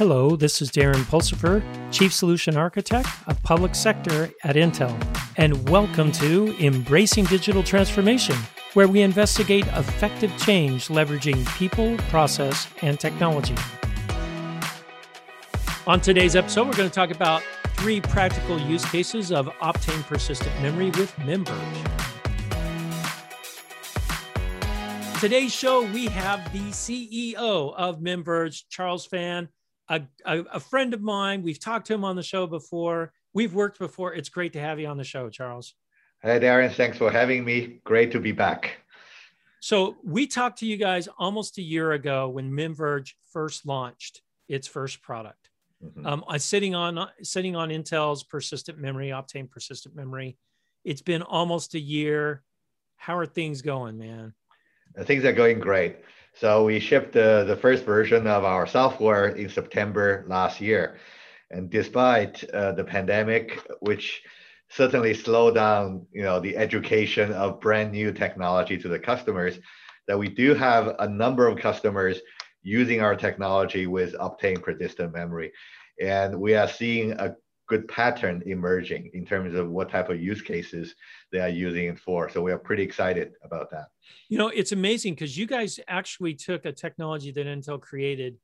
[0.00, 1.62] Hello, this is Darren Pulsipher,
[1.92, 4.96] Chief Solution Architect of Public Sector at Intel,
[5.36, 8.34] and welcome to Embracing Digital Transformation,
[8.72, 13.54] where we investigate effective change leveraging people, process, and technology.
[15.86, 17.42] On today's episode, we're going to talk about
[17.76, 22.00] three practical use cases of Optane Persistent Memory with MemVerge.
[25.20, 29.50] Today's show, we have the CEO of MemVerge, Charles Fan
[29.90, 31.42] a, a, a friend of mine.
[31.42, 33.12] We've talked to him on the show before.
[33.34, 34.14] We've worked before.
[34.14, 35.74] It's great to have you on the show, Charles.
[36.22, 36.72] Hey, Darren.
[36.72, 37.80] Thanks for having me.
[37.84, 38.78] Great to be back.
[39.60, 44.66] So we talked to you guys almost a year ago when MemVerge first launched its
[44.66, 45.50] first product.
[45.84, 46.06] Mm-hmm.
[46.06, 50.38] Um, I'm sitting on sitting on Intel's persistent memory, Optane persistent memory.
[50.84, 52.42] It's been almost a year.
[52.96, 54.34] How are things going, man?
[55.02, 55.96] Things are going great.
[56.34, 60.98] So we shipped the, the first version of our software in September last year.
[61.50, 64.22] And despite uh, the pandemic, which
[64.68, 69.58] certainly slowed down you know, the education of brand new technology to the customers,
[70.06, 72.20] that we do have a number of customers
[72.62, 75.52] using our technology with Optane persistent memory.
[76.00, 77.34] And we are seeing a
[77.70, 80.96] good pattern emerging in terms of what type of use cases
[81.30, 82.28] they are using it for.
[82.28, 83.86] So we are pretty excited about that.
[84.28, 88.38] You know, it's amazing because you guys actually took a technology that Intel created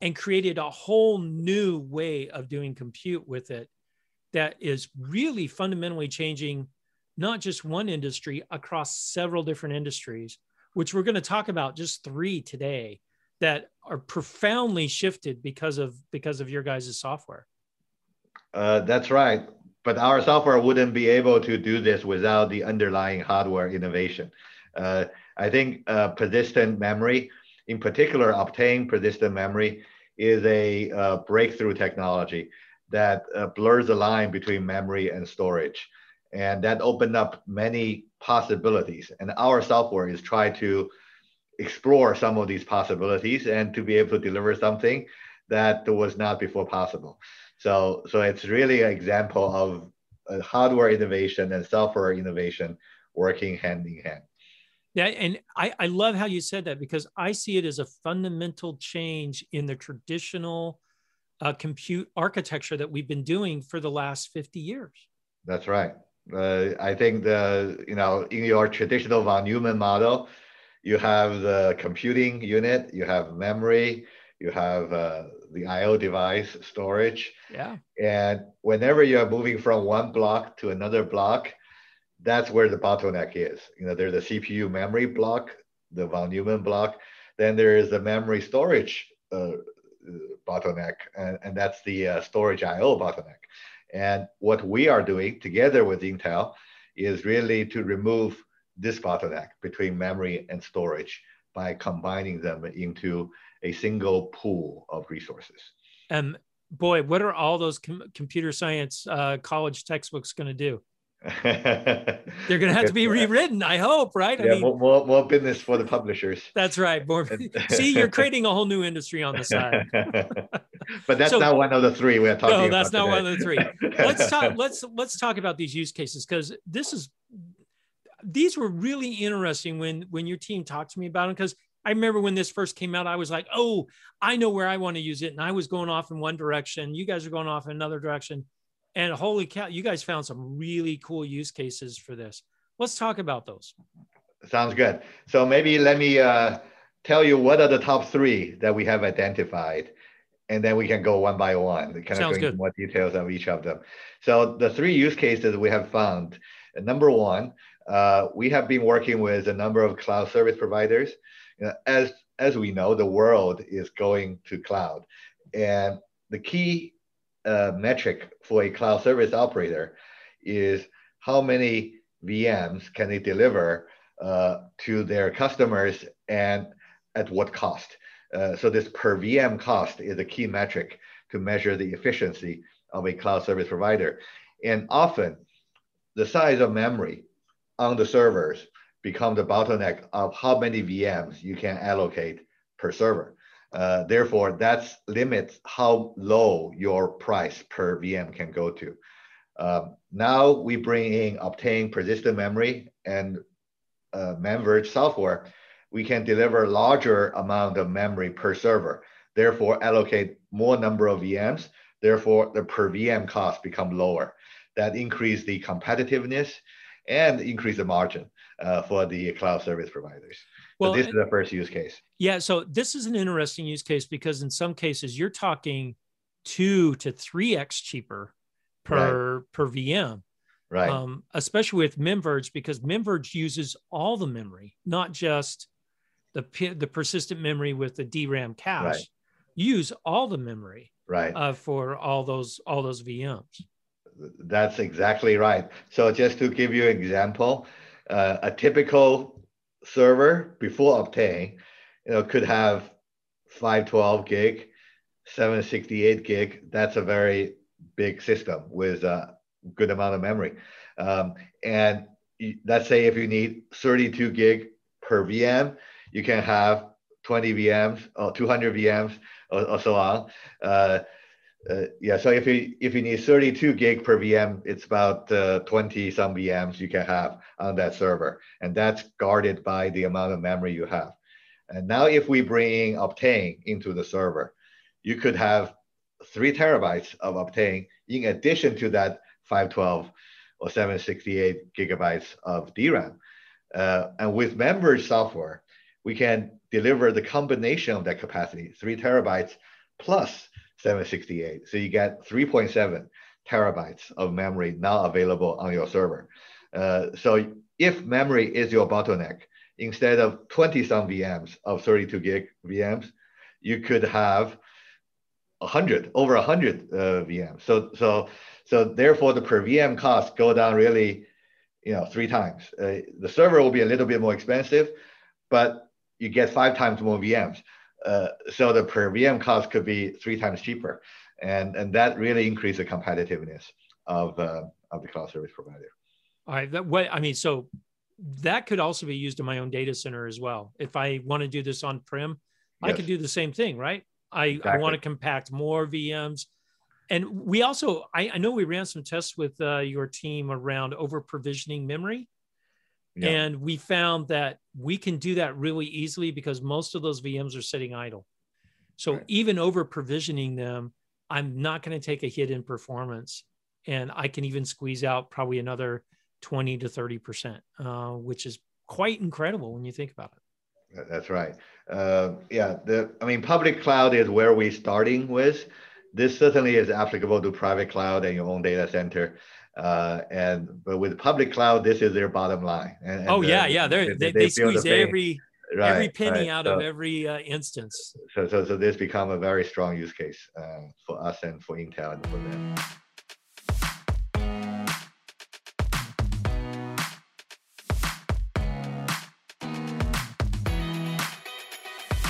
[0.00, 3.68] and created a whole new way of doing compute with it
[4.32, 6.66] that is really fundamentally changing
[7.16, 10.38] not just one industry across several different industries,
[10.72, 12.98] which we're going to talk about just three today
[13.40, 17.46] that are profoundly shifted because of because of your guys' software.
[18.54, 19.48] Uh, that's right.
[19.84, 24.30] But our software wouldn't be able to do this without the underlying hardware innovation.
[24.74, 27.30] Uh, I think uh, persistent memory,
[27.66, 29.84] in particular, Optane persistent memory,
[30.16, 32.48] is a uh, breakthrough technology
[32.90, 35.90] that uh, blurs the line between memory and storage.
[36.32, 39.12] And that opened up many possibilities.
[39.20, 40.88] And our software is trying to
[41.58, 45.06] explore some of these possibilities and to be able to deliver something
[45.48, 47.18] that was not before possible.
[47.64, 49.90] So, so it's really an example of
[50.28, 52.76] uh, hardware innovation and software innovation
[53.14, 54.20] working hand in hand.
[54.92, 57.86] Yeah, and I, I love how you said that because I see it as a
[57.86, 60.78] fundamental change in the traditional
[61.40, 65.08] uh, compute architecture that we've been doing for the last 50 years.
[65.46, 65.94] That's right.
[66.30, 70.28] Uh, I think the you know in your traditional von Neumann model,
[70.82, 74.04] you have the computing unit, you have memory,
[74.38, 77.32] you have uh, the I/O device storage.
[77.50, 77.76] Yeah.
[78.02, 81.54] And whenever you're moving from one block to another block,
[82.20, 83.60] that's where the bottleneck is.
[83.78, 85.50] You know, there's a CPU memory block,
[85.92, 87.00] the von Neumann block.
[87.38, 89.52] Then there is a memory storage uh,
[90.46, 93.42] bottleneck, and, and that's the uh, storage I/O bottleneck.
[93.92, 96.54] And what we are doing together with Intel
[96.96, 98.42] is really to remove
[98.76, 101.22] this bottleneck between memory and storage
[101.54, 103.30] by combining them into
[103.62, 105.60] a single pool of resources.
[106.10, 106.36] Um,
[106.70, 110.82] boy, what are all those com- computer science uh, college textbooks going to do?
[111.42, 114.38] They're going to have to be rewritten, I hope, right?
[114.38, 116.42] Yeah, I mean, more, more, more, business for the publishers.
[116.54, 117.06] That's right.
[117.08, 117.26] More,
[117.70, 119.86] see, you're creating a whole new industry on the side.
[121.06, 122.64] but that's so, not one of the three we're talking about.
[122.64, 123.10] no, that's not today.
[123.10, 123.58] one of the three.
[123.98, 124.52] Let's talk.
[124.56, 127.08] Let's let's talk about these use cases because this is
[128.24, 131.54] these were really interesting when when your team talked to me about them because
[131.84, 133.88] I remember when this first came out, I was like, oh,
[134.20, 135.32] I know where I want to use it.
[135.32, 136.94] And I was going off in one direction.
[136.94, 138.46] You guys are going off in another direction.
[138.94, 142.42] And holy cow, you guys found some really cool use cases for this.
[142.78, 143.74] Let's talk about those.
[144.48, 145.02] Sounds good.
[145.28, 146.58] So maybe let me uh,
[147.02, 149.90] tell you what are the top three that we have identified,
[150.48, 153.14] and then we can go one by one, kind Sounds of go into more details
[153.14, 153.80] of each of them.
[154.22, 156.38] So the three use cases we have found.
[156.76, 157.52] Number one,
[157.88, 161.10] uh, we have been working with a number of cloud service providers.
[161.58, 165.04] You know, as as we know, the world is going to cloud,
[165.52, 165.98] and
[166.30, 166.94] the key
[167.44, 169.96] uh, metric for a cloud service operator
[170.42, 170.84] is
[171.20, 171.94] how many
[172.24, 173.88] VMs can they deliver
[174.20, 176.68] uh, to their customers and
[177.14, 177.96] at what cost.
[178.34, 180.98] Uh, so this per VM cost is a key metric
[181.30, 184.20] to measure the efficiency of a cloud service provider.
[184.64, 185.36] And often
[186.16, 187.24] the size of memory
[187.78, 188.66] on the servers
[189.02, 192.40] become the bottleneck of how many VMs you can allocate
[192.78, 193.36] per server.
[193.72, 198.96] Uh, therefore, that limits how low your price per VM can go to.
[199.58, 203.38] Um, now we bring in Optane persistent memory and
[204.12, 205.46] uh, MemVerge software.
[205.90, 209.04] We can deliver larger amount of memory per server,
[209.36, 211.68] therefore allocate more number of VMs,
[212.00, 214.34] therefore the per VM cost become lower.
[214.76, 216.52] That increase the competitiveness
[217.08, 218.26] and increase the margin
[218.60, 220.38] uh, for the cloud service providers.
[220.78, 222.00] Well, so this is the first use case.
[222.18, 225.96] Yeah, so this is an interesting use case because in some cases you're talking
[226.44, 228.34] two to three x cheaper
[228.84, 229.44] per right.
[229.52, 230.22] per VM.
[230.70, 230.90] Right.
[230.90, 235.68] Um, especially with MemVerge because MemVerge uses all the memory, not just
[236.32, 236.42] the
[236.76, 238.84] the persistent memory with the DRAM cache.
[238.84, 239.08] Right.
[239.54, 240.90] Use all the memory.
[241.06, 241.32] Right.
[241.34, 243.60] Uh, for all those all those VMs.
[244.38, 245.68] That's exactly right.
[245.90, 247.66] So just to give you an example,
[248.10, 249.42] uh, a typical
[249.84, 251.56] server before Optane,
[252.06, 252.90] you know, could have
[253.48, 254.68] 512 gig,
[255.26, 256.70] 768 gig.
[256.70, 257.54] That's a very
[257.96, 259.36] big system with a
[259.74, 260.56] good amount of memory.
[260.98, 262.06] Um, and
[262.64, 264.68] let's say if you need 32 gig
[265.02, 265.76] per VM,
[266.12, 266.90] you can have
[267.24, 269.18] 20 VMs or 200 VMs
[269.50, 270.30] or, or so on.
[270.62, 271.00] Uh,
[271.70, 275.60] uh, yeah, so if you if you need 32 gig per VM, it's about uh,
[275.60, 280.32] 20 some VMs you can have on that server, and that's guarded by the amount
[280.32, 281.12] of memory you have.
[281.70, 284.54] And now, if we bring Optane into the server,
[285.02, 285.74] you could have
[286.26, 290.10] three terabytes of Optane in addition to that 512
[290.60, 293.18] or 768 gigabytes of DRAM.
[293.74, 295.62] Uh, and with MemVerge software,
[296.04, 299.56] we can deliver the combination of that capacity, three terabytes
[299.98, 300.48] plus
[300.84, 301.66] 768.
[301.66, 303.06] So you get 3.7
[303.50, 306.28] terabytes of memory now available on your server.
[306.74, 309.40] Uh, so if memory is your bottleneck,
[309.78, 313.10] instead of 20 some VMs of 32 gig VMs,
[313.62, 314.58] you could have
[315.58, 317.62] 100, over 100 uh, VMs.
[317.62, 318.28] So, so,
[318.66, 321.24] so therefore the per VM cost go down really,
[321.82, 322.62] you know, three times.
[322.78, 324.90] Uh, the server will be a little bit more expensive,
[325.48, 325.88] but
[326.18, 327.62] you get five times more VMs.
[328.04, 331.02] Uh, so the per VM cost could be three times cheaper,
[331.40, 333.64] and and that really increases the competitiveness
[334.06, 335.88] of uh, of the cloud service provider.
[336.46, 337.68] All right, that what I mean, so
[338.40, 340.72] that could also be used in my own data center as well.
[340.78, 342.38] If I want to do this on prem,
[342.82, 342.92] yes.
[342.92, 344.04] I could do the same thing, right?
[344.30, 344.72] I, exactly.
[344.72, 346.46] I want to compact more VMs.
[347.10, 350.94] And we also, I, I know we ran some tests with uh, your team around
[350.94, 352.28] over provisioning memory.
[353.16, 353.28] Yeah.
[353.28, 357.56] And we found that we can do that really easily because most of those VMs
[357.56, 358.26] are sitting idle.
[358.96, 359.24] So right.
[359.28, 360.92] even over provisioning them,
[361.30, 363.44] I'm not going to take a hit in performance.
[363.86, 366.02] And I can even squeeze out probably another
[366.42, 371.08] 20 to 30%, uh, which is quite incredible when you think about it.
[371.08, 371.54] That's right.
[371.90, 375.68] Uh, yeah, the, I mean, public cloud is where we're starting with.
[376.14, 379.36] This certainly is applicable to private cloud and your own data center.
[379.76, 382.96] Uh, and but with public cloud, this is their bottom line.
[383.04, 385.40] And, and oh yeah, yeah, they, they, they squeeze the every
[385.76, 386.48] right, every penny right.
[386.48, 388.14] out so, of every uh, instance.
[388.34, 391.76] So, so so this become a very strong use case uh, for us and for
[391.76, 392.74] Intel and for them.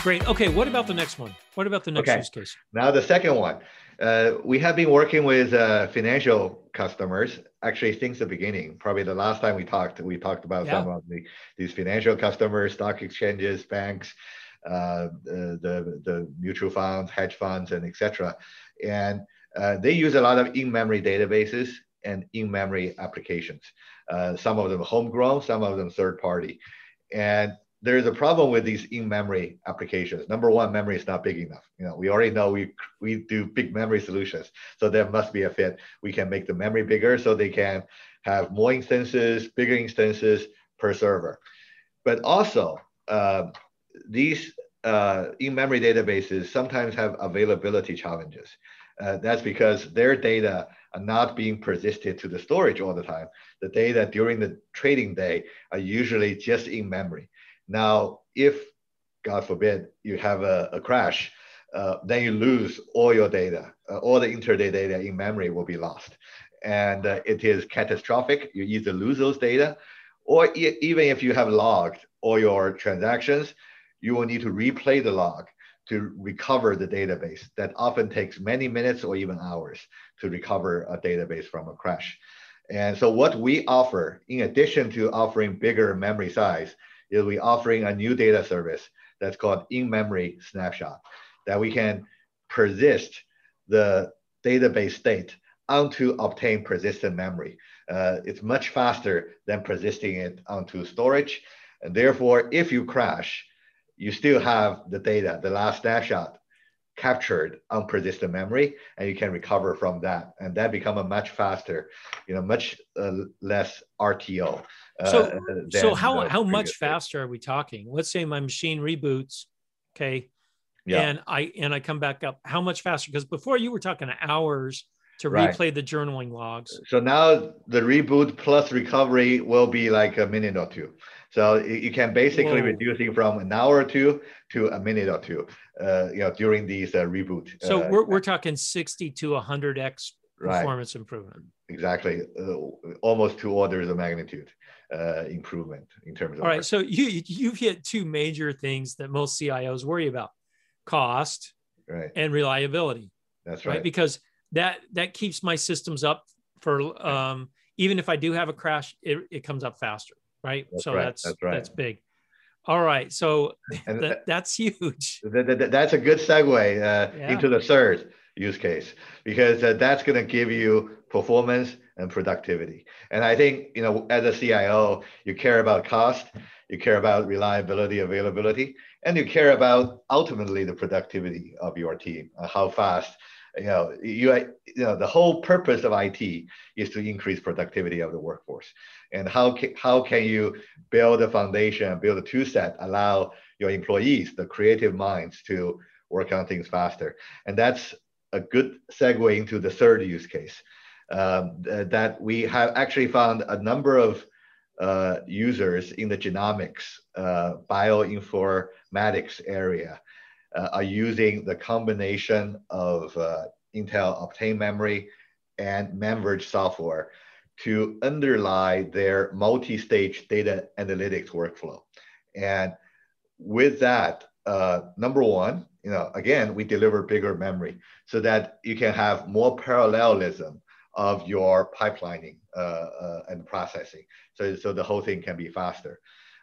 [0.04, 0.28] Great.
[0.28, 0.48] Okay.
[0.48, 1.34] What about the next one?
[1.54, 2.18] What about the next okay.
[2.18, 2.56] use case?
[2.74, 3.60] Now the second one.
[3.98, 8.76] Uh, we have been working with uh, financial customers actually since the beginning.
[8.78, 10.72] Probably the last time we talked, we talked about yeah.
[10.72, 11.24] some of the,
[11.56, 14.12] these financial customers, stock exchanges, banks,
[14.66, 18.36] uh, the, the, mutual funds, hedge funds, and etc.
[18.84, 19.22] And
[19.56, 21.70] uh, they use a lot of in-memory databases
[22.04, 23.62] and in-memory applications.
[24.10, 26.60] Uh, some of them homegrown, some of them third-party.
[27.10, 30.26] And there's a problem with these in-memory applications.
[30.28, 31.68] Number one, memory is not big enough.
[31.78, 35.42] You know, we already know we we do big memory solutions, so there must be
[35.42, 35.78] a fit.
[36.02, 37.84] We can make the memory bigger so they can
[38.22, 40.46] have more instances, bigger instances
[40.78, 41.38] per server.
[42.06, 43.50] But also, uh,
[44.08, 48.48] these uh, in-memory databases sometimes have availability challenges.
[49.00, 53.26] Uh, that's because their data are not being persisted to the storage all the time.
[53.60, 57.28] The data during the trading day are usually just in memory.
[57.68, 58.62] Now, if
[59.24, 61.32] God forbid you have a, a crash,
[61.74, 63.72] uh, then you lose all your data.
[63.90, 66.16] Uh, all the intraday data in memory will be lost.
[66.62, 68.50] And uh, it is catastrophic.
[68.54, 69.76] You either lose those data,
[70.24, 73.54] or e- even if you have logged all your transactions,
[74.00, 75.46] you will need to replay the log
[75.88, 77.42] to recover the database.
[77.56, 79.80] That often takes many minutes or even hours
[80.20, 82.18] to recover a database from a crash.
[82.70, 86.74] And so, what we offer, in addition to offering bigger memory size,
[87.14, 88.88] is we offering a new data service
[89.20, 91.00] that's called in-memory snapshot
[91.46, 92.06] that we can
[92.48, 93.22] persist
[93.68, 94.12] the
[94.44, 95.36] database state
[95.68, 97.56] onto Optane persistent memory.
[97.90, 101.42] Uh, it's much faster than persisting it onto storage.
[101.82, 103.44] And therefore, if you crash,
[103.96, 106.38] you still have the data, the last snapshot
[106.96, 110.32] captured on persistent memory and you can recover from that.
[110.40, 111.90] And that become a much faster
[112.26, 114.62] you know much uh, less rto
[115.00, 117.86] uh, so so how how much faster are we talking?
[117.90, 119.46] Let's say my machine reboots
[119.96, 120.30] okay?
[120.86, 121.00] Yeah.
[121.00, 122.40] and i and i come back up.
[122.44, 123.10] How much faster?
[123.10, 124.86] Because before you were talking hours
[125.20, 125.54] to right.
[125.54, 126.78] replay the journaling logs.
[126.88, 130.90] So now the reboot plus recovery will be like a minute or two
[131.34, 132.68] so you can basically Whoa.
[132.68, 134.20] reducing from an hour or two
[134.52, 135.48] to a minute or two,
[135.80, 137.50] uh, you know, during these uh, reboot.
[137.60, 141.00] So uh, we're, we're talking 60 to 100x performance right.
[141.00, 141.42] improvement.
[141.68, 142.22] Exactly.
[142.38, 142.54] Uh,
[143.02, 144.48] almost two orders of magnitude
[144.94, 146.42] uh, improvement in terms of.
[146.42, 146.58] All right.
[146.58, 146.66] Work.
[146.66, 150.30] So you, you've hit two major things that most CIOs worry about
[150.86, 151.52] cost
[151.88, 152.12] right.
[152.14, 153.10] and reliability.
[153.44, 153.74] That's right.
[153.74, 153.82] right.
[153.82, 154.20] Because
[154.52, 156.26] that, that keeps my systems up
[156.60, 160.14] for, um, even if I do have a crash, it, it comes up faster
[160.44, 160.66] right?
[160.70, 161.04] That's so right.
[161.04, 161.54] that's that's, right.
[161.54, 161.98] that's big.
[162.66, 163.52] All right, so
[163.86, 165.20] th- that's huge.
[165.32, 167.32] Th- th- that's a good segue uh, yeah.
[167.32, 172.86] into the third use case because uh, that's going to give you performance and productivity.
[173.10, 176.26] And I think you know, as a CIO, you care about cost,
[176.70, 182.30] you care about reliability, availability, and you care about ultimately the productivity of your team,
[182.38, 183.16] uh, how fast
[183.56, 184.34] you know, you,
[184.66, 186.44] you know, the whole purpose of IT
[186.76, 188.66] is to increase productivity of the workforce.
[189.12, 190.56] And how can, how can you
[190.90, 195.78] build a foundation, build a tool set, allow your employees, the creative minds to
[196.10, 197.16] work on things faster.
[197.46, 197.94] And that's
[198.32, 200.62] a good segue into the third use case
[201.10, 204.24] um, that we have actually found a number of
[204.80, 206.84] uh, users in the genomics,
[207.16, 210.00] uh, bioinformatics area
[210.54, 213.44] are using the combination of uh,
[213.74, 215.08] Intel Optane memory
[215.58, 217.10] and MemVerge software
[217.60, 221.80] to underlie their multi-stage data analytics workflow.
[222.34, 222.74] And
[223.38, 228.76] with that, uh, number one, you know, again, we deliver bigger memory so that you
[228.76, 230.60] can have more parallelism
[230.94, 234.02] of your pipelining uh, uh, and processing.
[234.34, 236.00] So, so the whole thing can be faster.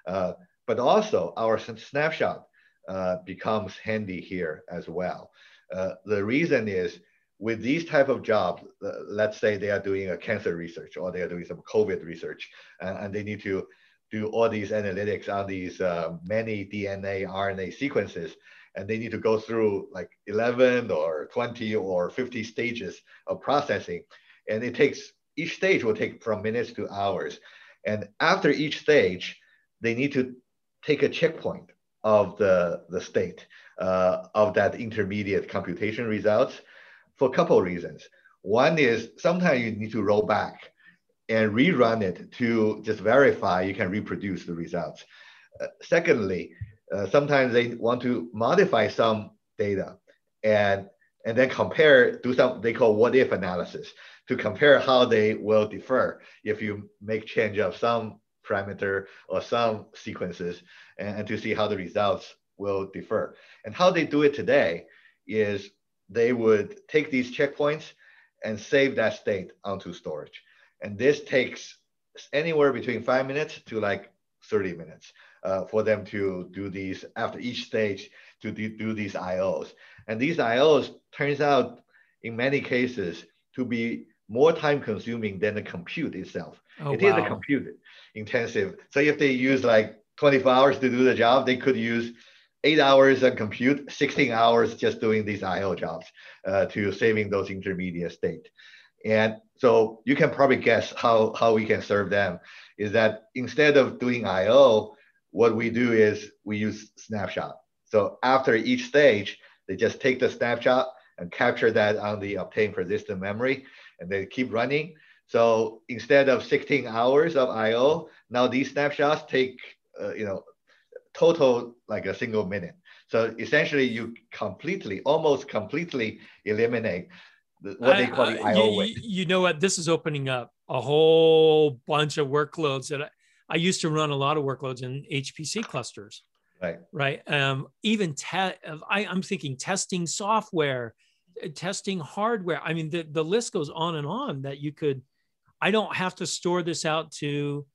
[0.08, 0.34] Uh,
[0.68, 2.46] but also our snapshot
[2.88, 5.31] uh, becomes handy here as well.
[5.73, 7.00] Uh, the reason is
[7.39, 11.11] with these type of jobs, uh, let's say they are doing a cancer research or
[11.11, 12.50] they are doing some COVID research
[12.81, 13.67] and, and they need to
[14.11, 18.35] do all these analytics on these uh, many DNA, RNA sequences,
[18.75, 24.03] and they need to go through like 11 or 20 or 50 stages of processing.
[24.50, 27.39] And it takes, each stage will take from minutes to hours.
[27.85, 29.39] And after each stage,
[29.81, 30.35] they need to
[30.83, 31.71] take a checkpoint
[32.03, 33.46] of the, the state
[33.79, 36.62] uh, of that intermediate computation results
[37.17, 38.03] for a couple of reasons.
[38.41, 40.72] One is sometimes you need to roll back
[41.29, 45.05] and rerun it to just verify you can reproduce the results.
[45.60, 46.53] Uh, secondly,
[46.91, 49.98] uh, sometimes they want to modify some data
[50.43, 50.89] and
[51.24, 53.93] and then compare, do some they call what if analysis
[54.27, 59.86] to compare how they will differ if you make change of some parameter or some
[59.93, 60.62] sequences
[60.98, 63.36] and, and to see how the results will differ.
[63.65, 64.86] And how they do it today
[65.27, 65.71] is
[66.10, 67.93] they would take these checkpoints
[68.43, 70.41] and save that state onto storage.
[70.81, 71.77] And this takes
[72.33, 74.12] anywhere between five minutes to like
[74.45, 78.10] 30 minutes uh, for them to do these after each stage
[78.41, 79.74] to do, do these IOs.
[80.07, 81.83] And these IOs turns out
[82.24, 86.57] in many cases to be more time consuming than the compute itself.
[86.79, 87.09] Oh, it wow.
[87.09, 87.77] is a compute
[88.15, 88.75] intensive.
[88.89, 92.13] So if they use like 24 hours to do the job, they could use
[92.63, 96.05] eight hours on compute, 16 hours just doing these IO jobs
[96.47, 98.47] uh, to saving those intermediate state.
[99.03, 102.39] And so you can probably guess how, how we can serve them
[102.77, 104.95] is that instead of doing IO,
[105.31, 107.57] what we do is we use snapshot.
[107.83, 112.73] So after each stage, they just take the snapshot and capture that on the Optane
[112.73, 113.65] persistent memory
[114.01, 114.96] and they keep running.
[115.27, 119.58] So instead of 16 hours of IO, now these snapshots take,
[120.01, 120.43] uh, you know,
[121.13, 122.75] total like a single minute.
[123.08, 127.08] So essentially you completely, almost completely eliminate
[127.62, 130.51] the, what I, they call the IO you, you, know what, this is opening up
[130.67, 133.10] a whole bunch of workloads that I,
[133.50, 136.24] I used to run a lot of workloads in HPC clusters.
[136.62, 136.79] Right.
[136.91, 137.22] Right.
[137.31, 140.96] Um, even te- I, I'm thinking testing software,
[141.55, 142.61] testing hardware.
[142.63, 145.01] I mean, the, the list goes on and on that you could,
[145.61, 147.65] I don't have to store this out to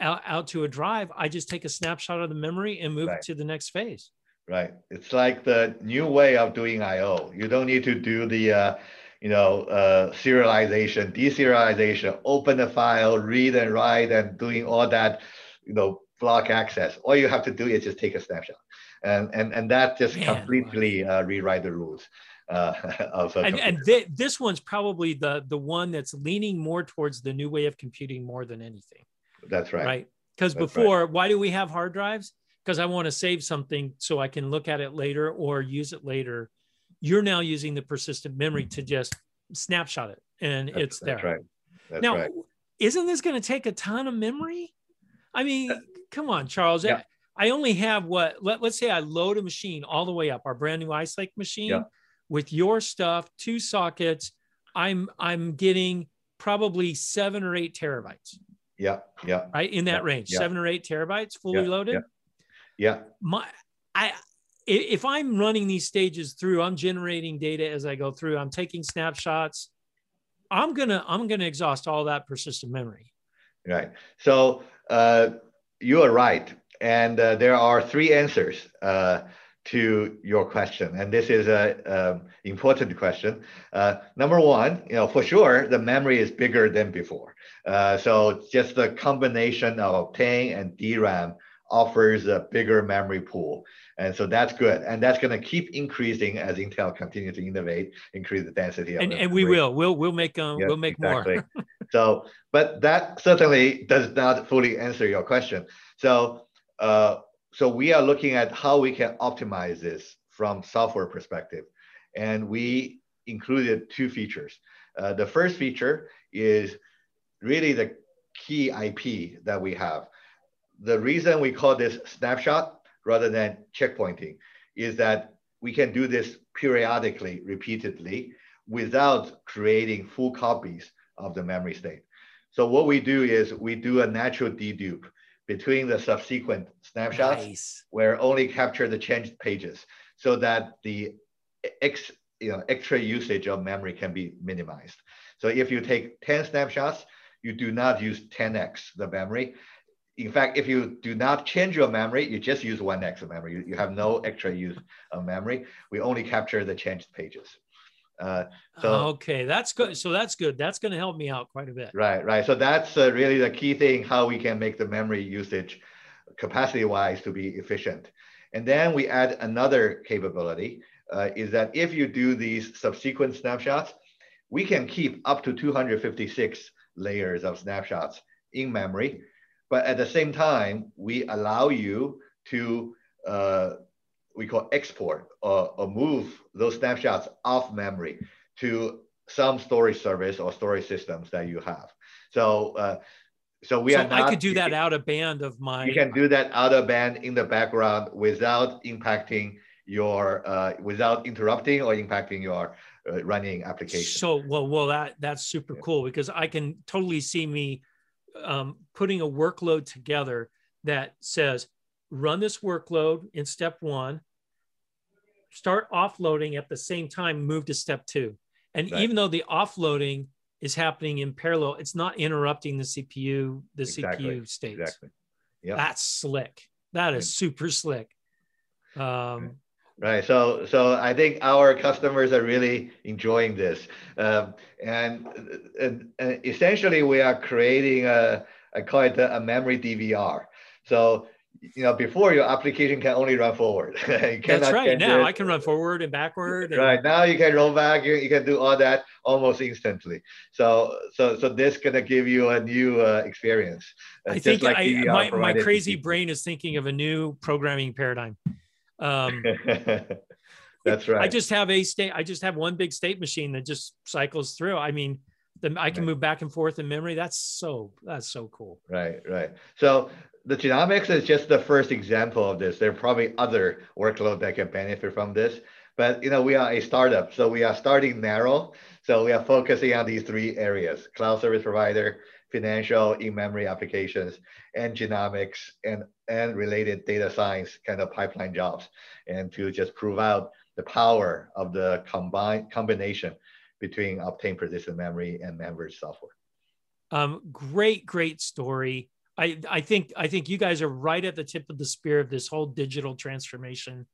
[0.00, 1.10] out, out to a drive.
[1.16, 3.22] I just take a snapshot of the memory and move right.
[3.22, 4.10] to the next phase.
[4.48, 4.72] Right.
[4.90, 7.30] It's like the new way of doing IO.
[7.34, 8.74] You don't need to do the, uh,
[9.20, 15.20] you know, uh, serialization, deserialization, open the file, read and write, and doing all that,
[15.64, 16.98] you know, block access.
[17.02, 18.56] All you have to do is just take a snapshot.
[19.04, 22.08] and and and that just Man, completely uh, rewrite the rules.
[22.48, 22.72] Uh,
[23.12, 27.32] of and, and th- this one's probably the the one that's leaning more towards the
[27.32, 29.04] new way of computing more than anything.
[29.48, 29.84] That's right.
[29.84, 30.08] Right.
[30.36, 31.10] Because before, right.
[31.10, 32.32] why do we have hard drives?
[32.64, 35.92] Because I want to save something so I can look at it later or use
[35.92, 36.48] it later.
[37.00, 39.16] You're now using the persistent memory to just
[39.52, 41.14] snapshot it, and that's, it's there.
[41.16, 41.40] That's right.
[41.90, 42.30] That's now, right.
[42.78, 44.72] isn't this going to take a ton of memory?
[45.34, 45.72] I mean,
[46.10, 46.84] come on, Charles.
[46.84, 47.02] Yeah.
[47.36, 50.42] I only have what let, let's say I load a machine all the way up,
[50.44, 51.82] our brand new Ice Lake machine yeah.
[52.28, 54.32] With your stuff, two sockets.
[54.74, 56.06] I'm I'm getting
[56.38, 58.36] probably seven or eight terabytes.
[58.78, 59.46] Yeah, yeah.
[59.52, 60.38] Right in that yeah, range, yeah.
[60.38, 62.02] seven or eight terabytes fully yeah, loaded.
[62.76, 62.98] Yeah.
[63.20, 63.46] My
[63.94, 64.12] I
[64.66, 68.36] if I'm running these stages through, I'm generating data as I go through.
[68.36, 69.70] I'm taking snapshots.
[70.50, 73.12] I'm gonna I'm gonna exhaust all that persistent memory.
[73.66, 73.90] Right.
[74.18, 75.30] So uh,
[75.80, 76.52] you are right.
[76.80, 79.22] And uh, there are three answers uh,
[79.70, 80.96] to your question.
[80.96, 83.42] And this is a, um, important question.
[83.72, 87.34] Uh, number one, you know, for sure, the memory is bigger than before.
[87.66, 91.34] Uh, so just the combination of Optane and DRAM
[91.70, 93.64] offers a bigger memory pool.
[93.98, 94.82] And so that's good.
[94.82, 98.96] And that's going to keep increasing as Intel continues to innovate, increase the density.
[98.96, 101.40] and, and we will, we'll, we'll make, um, yes, we'll make exactly.
[101.54, 101.64] more.
[101.90, 105.66] so, but that certainly does not fully answer your question.
[105.98, 106.46] So,
[106.78, 107.16] uh,
[107.52, 111.64] so we are looking at how we can optimize this from software perspective.
[112.16, 114.58] And we included two features.
[114.96, 116.76] Uh, the first feature is
[117.42, 117.96] really the
[118.34, 120.08] key IP that we have.
[120.80, 124.36] The reason we call this snapshot rather than checkpointing
[124.76, 128.32] is that we can do this periodically, repeatedly,
[128.68, 132.02] without creating full copies of the memory state.
[132.50, 135.04] So what we do is we do a natural dedupe
[135.48, 137.84] between the subsequent snapshots nice.
[137.90, 139.86] where only capture the changed pages
[140.16, 141.14] so that the
[141.82, 144.98] ex, you know, extra usage of memory can be minimized.
[145.38, 147.06] So if you take 10 snapshots,
[147.42, 149.54] you do not use 10x the memory
[150.18, 153.28] in fact, if you do not change your memory, you just use one X of
[153.28, 153.52] memory.
[153.52, 154.76] You, you have no extra use
[155.12, 155.64] of memory.
[155.92, 157.56] We only capture the changed pages.
[158.20, 158.44] Uh,
[158.80, 159.96] so okay, that's good.
[159.96, 160.58] So that's good.
[160.58, 161.90] That's going to help me out quite a bit.
[161.94, 162.44] Right, right.
[162.44, 165.80] So that's uh, really the key thing: how we can make the memory usage,
[166.38, 168.10] capacity-wise, to be efficient.
[168.52, 173.94] And then we add another capability: uh, is that if you do these subsequent snapshots,
[174.50, 179.22] we can keep up to 256 layers of snapshots in memory
[179.70, 182.94] but at the same time, we allow you to,
[183.26, 183.70] uh,
[184.38, 188.24] we call export or, or move those snapshots off memory
[188.60, 191.92] to some storage service or storage systems that you have.
[192.30, 192.96] So, uh,
[193.64, 194.08] so we so are.
[194.08, 195.84] Not, I could do that out of band of my.
[195.84, 201.26] You can do that out of band in the background without impacting your, uh, without
[201.26, 202.76] interrupting or impacting your
[203.10, 204.18] uh, running application.
[204.20, 205.80] So, well, well, that that's super yeah.
[205.82, 207.82] cool because I can totally see me
[208.44, 210.50] um, putting a workload together
[210.84, 211.66] that says,
[212.10, 214.20] run this workload in step one,
[215.50, 218.36] start offloading at the same time, move to step two.
[218.74, 219.02] And right.
[219.02, 220.26] even though the offloading
[220.60, 224.26] is happening in parallel, it's not interrupting the CPU, the exactly.
[224.26, 224.78] CPU state.
[224.78, 225.08] Exactly.
[225.62, 225.76] Yeah.
[225.76, 226.62] That's slick.
[226.92, 228.10] That is super slick.
[228.96, 229.56] Um,
[230.00, 230.24] Right.
[230.24, 235.26] So, so I think our customers are really enjoying this, um, and,
[235.80, 240.44] and, and, essentially we are creating a, I call it a, a memory DVR.
[240.84, 241.26] So,
[241.60, 243.96] you know, before your application can only run forward.
[244.06, 244.98] That's right.
[244.98, 245.24] Now it.
[245.24, 246.72] I can run forward and backward.
[246.72, 246.80] And...
[246.80, 247.02] Right.
[247.02, 248.04] Now you can roll back.
[248.04, 250.22] You, you can do all that almost instantly.
[250.52, 253.84] So, so, so this gonna give you a new uh, experience.
[254.28, 258.36] I think like I, my, my crazy brain is thinking of a new programming paradigm.
[258.98, 259.42] Um,
[260.84, 261.20] That's right.
[261.20, 262.12] I just have a state.
[262.14, 264.76] I just have one big state machine that just cycles through.
[264.76, 265.18] I mean,
[265.60, 266.10] the, I can right.
[266.10, 267.14] move back and forth in memory.
[267.14, 268.80] That's so that's so cool.
[268.88, 269.50] Right, right.
[269.76, 270.10] So
[270.48, 272.78] the genomics is just the first example of this.
[272.78, 275.60] There are probably other workloads that can benefit from this,
[275.94, 278.72] but you know we are a startup, so we are starting narrow.
[279.02, 284.38] So we are focusing on these three areas: cloud service provider, financial in-memory applications,
[284.74, 288.88] and genomics and, and related data science kind of pipeline jobs,
[289.26, 293.34] and to just prove out the power of the combined combination
[293.80, 296.32] between Optane persistent memory and MemVerge software.
[297.10, 299.10] Um, great, great story.
[299.38, 302.18] I, I think I think you guys are right at the tip of the spear
[302.18, 304.06] of this whole digital transformation.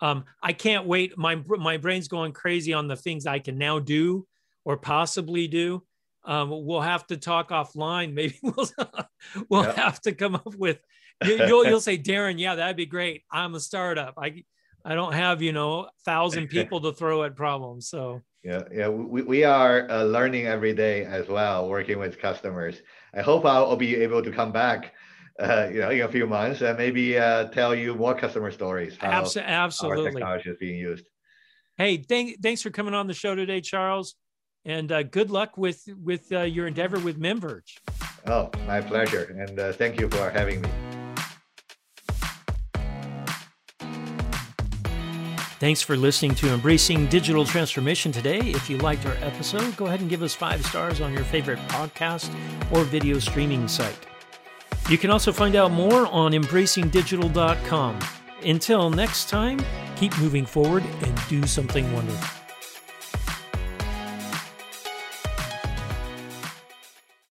[0.00, 1.16] Um, I can't wait.
[1.16, 4.26] My my brain's going crazy on the things I can now do
[4.64, 5.82] or possibly do.
[6.26, 8.12] um, we'll have to talk offline.
[8.18, 8.68] Maybe we'll
[9.48, 10.78] we'll have to come up with.
[11.24, 13.22] You, will you'll say, Darren, yeah, that'd be great.
[13.32, 14.18] I'm a startup.
[14.18, 14.44] I
[14.84, 17.88] I don't have you know thousand people to throw at problems.
[17.88, 22.80] So yeah, yeah, we, we are uh, learning every day as well, working with customers.
[23.12, 24.94] I hope I'll be able to come back,
[25.40, 28.96] uh, you know, in a few months and maybe uh, tell you more customer stories.
[29.00, 31.06] How Abs- absolutely, our technology is being used.
[31.76, 34.14] Hey, thank, thanks for coming on the show today, Charles,
[34.64, 37.80] and uh, good luck with with uh, your endeavor with Memverge.
[38.28, 40.68] Oh, my pleasure, and uh, thank you for having me.
[45.58, 48.40] Thanks for listening to Embracing Digital Transformation today.
[48.40, 51.58] If you liked our episode, go ahead and give us five stars on your favorite
[51.68, 52.30] podcast
[52.72, 53.96] or video streaming site.
[54.90, 57.98] You can also find out more on embracingdigital.com.
[58.44, 59.58] Until next time,
[59.96, 62.45] keep moving forward and do something wonderful.